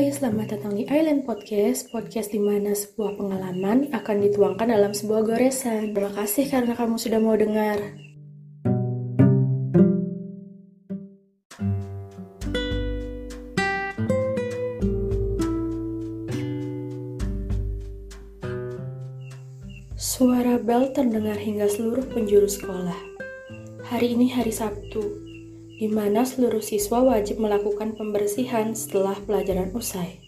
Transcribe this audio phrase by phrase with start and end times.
[0.00, 5.28] Hai, selamat datang di Island Podcast, podcast di mana sebuah pengalaman akan dituangkan dalam sebuah
[5.28, 5.92] goresan.
[5.92, 7.76] Terima kasih karena kamu sudah mau dengar.
[20.00, 22.96] Suara bel terdengar hingga seluruh penjuru sekolah.
[23.84, 25.29] Hari ini hari Sabtu,
[25.80, 30.20] di mana seluruh siswa wajib melakukan pembersihan setelah pelajaran usai.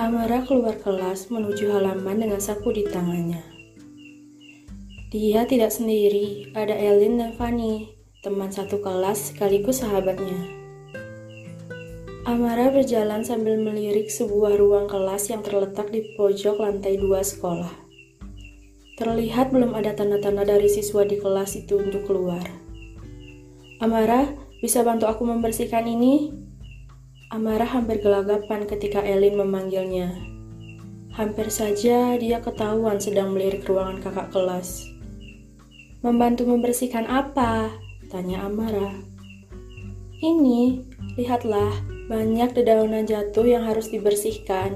[0.00, 3.44] Amara keluar kelas menuju halaman dengan sapu di tangannya.
[5.12, 7.92] Dia tidak sendiri, ada Elin dan Fanny,
[8.24, 10.56] teman satu kelas sekaligus sahabatnya.
[12.24, 17.72] Amara berjalan sambil melirik sebuah ruang kelas yang terletak di pojok lantai dua sekolah.
[18.96, 22.67] Terlihat belum ada tanda-tanda dari siswa di kelas itu untuk keluar.
[23.78, 24.26] Amara,
[24.58, 26.34] bisa bantu aku membersihkan ini?
[27.30, 30.18] Amara hampir gelagapan ketika Elin memanggilnya.
[31.14, 34.82] Hampir saja dia ketahuan sedang melirik ruangan kakak kelas.
[36.02, 37.70] Membantu membersihkan apa?
[38.10, 38.98] Tanya Amara.
[40.18, 40.82] Ini,
[41.14, 41.70] lihatlah,
[42.10, 44.74] banyak dedaunan jatuh yang harus dibersihkan.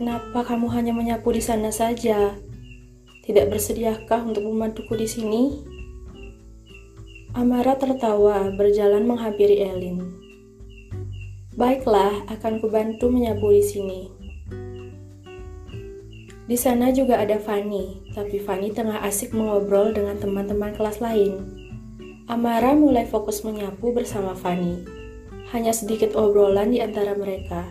[0.00, 2.32] Kenapa kamu hanya menyapu di sana saja?
[3.28, 5.76] Tidak bersediakah untuk membantuku di sini?
[7.36, 10.00] Amara tertawa berjalan menghampiri Elin.
[11.60, 14.00] Baiklah, akan kubantu menyapu di sini.
[16.48, 21.44] Di sana juga ada Fanny, tapi Fanny tengah asik mengobrol dengan teman-teman kelas lain.
[22.32, 24.88] Amara mulai fokus menyapu bersama Fanny.
[25.52, 27.68] Hanya sedikit obrolan di antara mereka.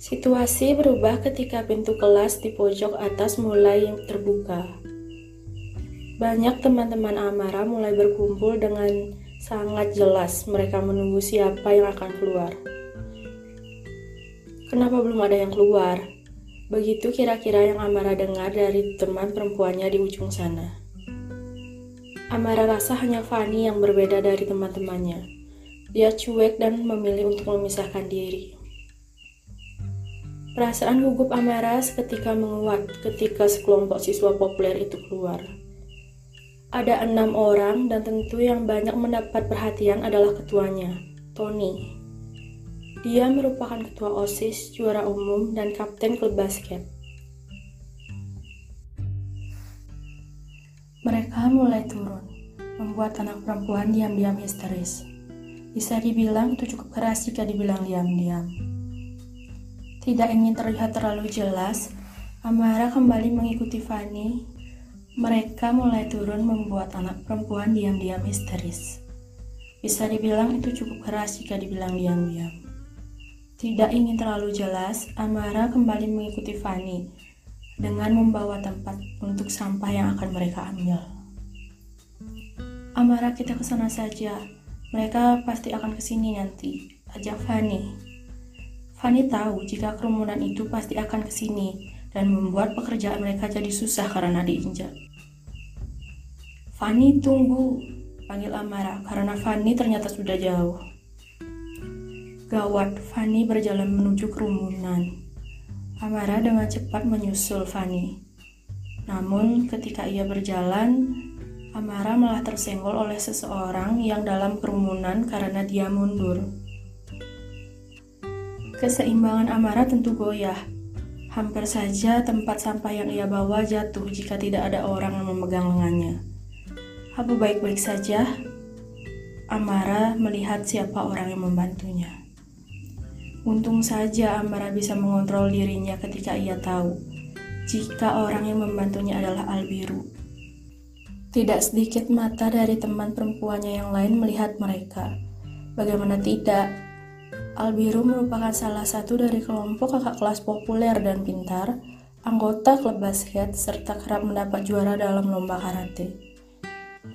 [0.00, 4.85] Situasi berubah ketika pintu kelas di pojok atas mulai terbuka.
[6.16, 12.56] Banyak teman-teman Amara mulai berkumpul dengan sangat jelas mereka menunggu siapa yang akan keluar.
[14.72, 16.00] Kenapa belum ada yang keluar?
[16.72, 20.80] Begitu kira-kira yang Amara dengar dari teman perempuannya di ujung sana.
[22.32, 25.20] Amara rasa hanya Fanny yang berbeda dari teman-temannya.
[25.92, 28.56] Dia cuek dan memilih untuk memisahkan diri.
[30.56, 35.44] Perasaan gugup Amara seketika menguat ketika sekelompok siswa populer itu keluar.
[36.74, 40.98] Ada enam orang dan tentu yang banyak mendapat perhatian adalah ketuanya,
[41.30, 41.94] Tony.
[43.06, 46.82] Dia merupakan ketua OSIS, juara umum, dan kapten klub basket.
[51.06, 52.26] Mereka mulai turun,
[52.82, 55.06] membuat anak perempuan diam-diam histeris.
[55.70, 58.50] Bisa dibilang itu cukup keras jika dibilang diam-diam.
[60.02, 61.94] Tidak ingin terlihat terlalu jelas,
[62.42, 64.55] Amara kembali mengikuti Fanny
[65.16, 69.00] mereka mulai turun membuat anak perempuan diam-diam histeris.
[69.80, 72.52] Bisa dibilang itu cukup keras jika dibilang diam-diam.
[73.56, 77.08] Tidak ingin terlalu jelas, Amara kembali mengikuti Fanny
[77.80, 81.00] dengan membawa tempat untuk sampah yang akan mereka ambil.
[82.92, 84.36] Amara kita ke sana saja.
[84.92, 87.00] Mereka pasti akan ke sini nanti.
[87.16, 87.88] Ajak Fanny.
[89.00, 94.12] Fanny tahu jika kerumunan itu pasti akan ke sini dan membuat pekerjaan mereka jadi susah
[94.12, 95.05] karena diinjak.
[96.76, 97.80] Fanny tunggu,
[98.28, 100.76] panggil Amara karena Fanny ternyata sudah jauh.
[102.52, 105.24] Gawat, Fanny berjalan menuju kerumunan.
[106.04, 108.20] Amara dengan cepat menyusul Fanny.
[109.08, 111.16] Namun ketika ia berjalan,
[111.72, 116.44] Amara malah tersenggol oleh seseorang yang dalam kerumunan karena dia mundur.
[118.76, 120.60] Keseimbangan Amara tentu goyah
[121.32, 126.35] Hampir saja tempat sampah yang ia bawa jatuh jika tidak ada orang yang memegang lengannya.
[127.16, 128.28] Apa baik-baik saja?
[129.48, 132.12] Amara melihat siapa orang yang membantunya.
[133.48, 136.92] Untung saja Amara bisa mengontrol dirinya ketika ia tahu
[137.64, 140.04] jika orang yang membantunya adalah Albiru.
[141.32, 145.16] Tidak sedikit mata dari teman perempuannya yang lain melihat mereka.
[145.72, 146.68] Bagaimana tidak,
[147.56, 151.80] Albiru merupakan salah satu dari kelompok kakak kelas populer dan pintar,
[152.28, 156.25] anggota klub basket, serta kerap mendapat juara dalam lomba karate.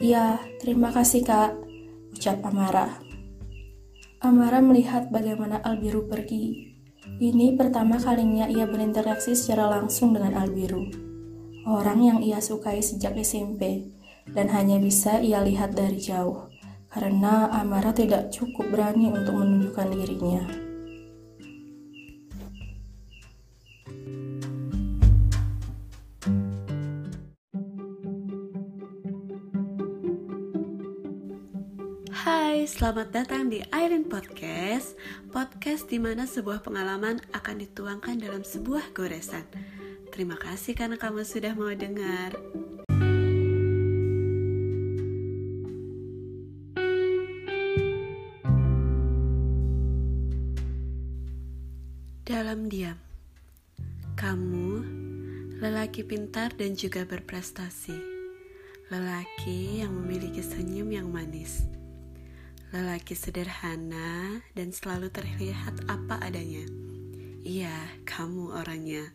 [0.02, 1.62] Ya, terima kasih kak,
[2.10, 2.98] ucap Amara.
[4.18, 6.74] Amara melihat bagaimana Albiru pergi.
[7.22, 10.90] Ini pertama kalinya ia berinteraksi secara langsung dengan Albiru,
[11.70, 13.94] orang yang ia sukai sejak SMP,
[14.34, 16.50] dan hanya bisa ia lihat dari jauh
[16.92, 20.61] karena Amara tidak cukup berani untuk menunjukkan dirinya.
[32.72, 34.96] Selamat datang di Airin Podcast
[35.28, 39.44] Podcast di mana sebuah pengalaman akan dituangkan dalam sebuah goresan.
[40.08, 42.32] Terima kasih karena kamu sudah mau dengar.
[52.24, 52.96] Dalam diam
[54.16, 54.72] Kamu,
[55.60, 58.00] lelaki pintar dan juga berprestasi.
[58.88, 61.81] Lelaki yang memiliki senyum yang manis
[62.72, 66.64] Lelaki sederhana dan selalu terlihat apa adanya.
[67.44, 67.76] Iya,
[68.08, 69.12] kamu orangnya.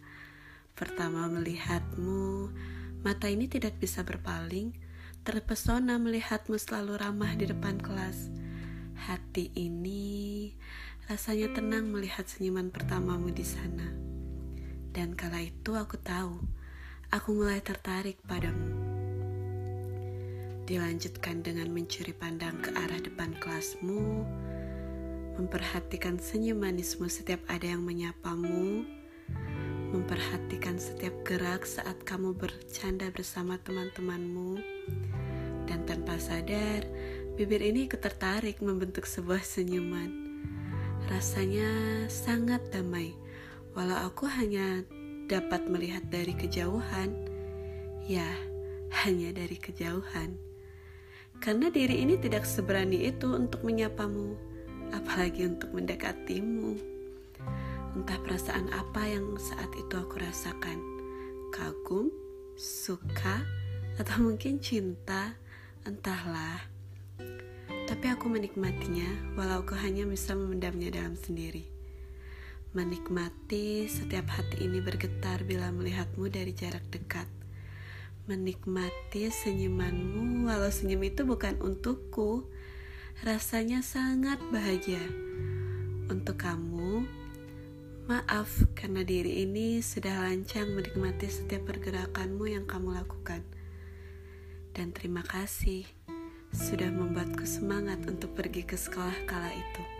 [0.76, 2.52] Pertama melihatmu,
[3.00, 4.76] mata ini tidak bisa berpaling,
[5.24, 8.28] terpesona melihatmu selalu ramah di depan kelas.
[9.08, 10.52] Hati ini
[11.08, 13.88] rasanya tenang melihat senyuman pertamamu di sana.
[14.92, 16.44] Dan kala itu aku tahu,
[17.08, 18.75] aku mulai tertarik padamu.
[20.66, 24.26] Dilanjutkan dengan mencuri pandang ke arah depan kelasmu,
[25.38, 28.82] memperhatikan senyum manismu setiap ada yang menyapamu,
[29.94, 34.58] memperhatikan setiap gerak saat kamu bercanda bersama teman-temanmu,
[35.70, 36.82] dan tanpa sadar,
[37.38, 40.10] bibir ini ikut tertarik membentuk sebuah senyuman.
[41.06, 41.70] Rasanya
[42.10, 43.14] sangat damai,
[43.78, 44.82] walau aku hanya
[45.30, 47.14] dapat melihat dari kejauhan.
[48.10, 48.26] Ya,
[49.06, 50.45] hanya dari kejauhan.
[51.46, 54.34] Karena diri ini tidak seberani itu untuk menyapamu,
[54.90, 56.74] apalagi untuk mendekatimu.
[57.94, 60.82] Entah perasaan apa yang saat itu aku rasakan.
[61.54, 62.10] Kagum,
[62.58, 63.46] suka,
[63.94, 65.38] atau mungkin cinta,
[65.86, 66.66] entahlah.
[67.86, 71.62] Tapi aku menikmatinya walau aku hanya bisa memendamnya dalam sendiri.
[72.74, 77.35] Menikmati setiap hati ini bergetar bila melihatmu dari jarak dekat
[78.26, 82.46] menikmati senyumanmu walau senyum itu bukan untukku.
[83.22, 85.00] Rasanya sangat bahagia.
[86.06, 87.06] Untuk kamu,
[88.10, 93.46] maaf karena diri ini sudah lancang menikmati setiap pergerakanmu yang kamu lakukan.
[94.76, 95.88] Dan terima kasih
[96.52, 99.95] sudah membuatku semangat untuk pergi ke sekolah kala itu.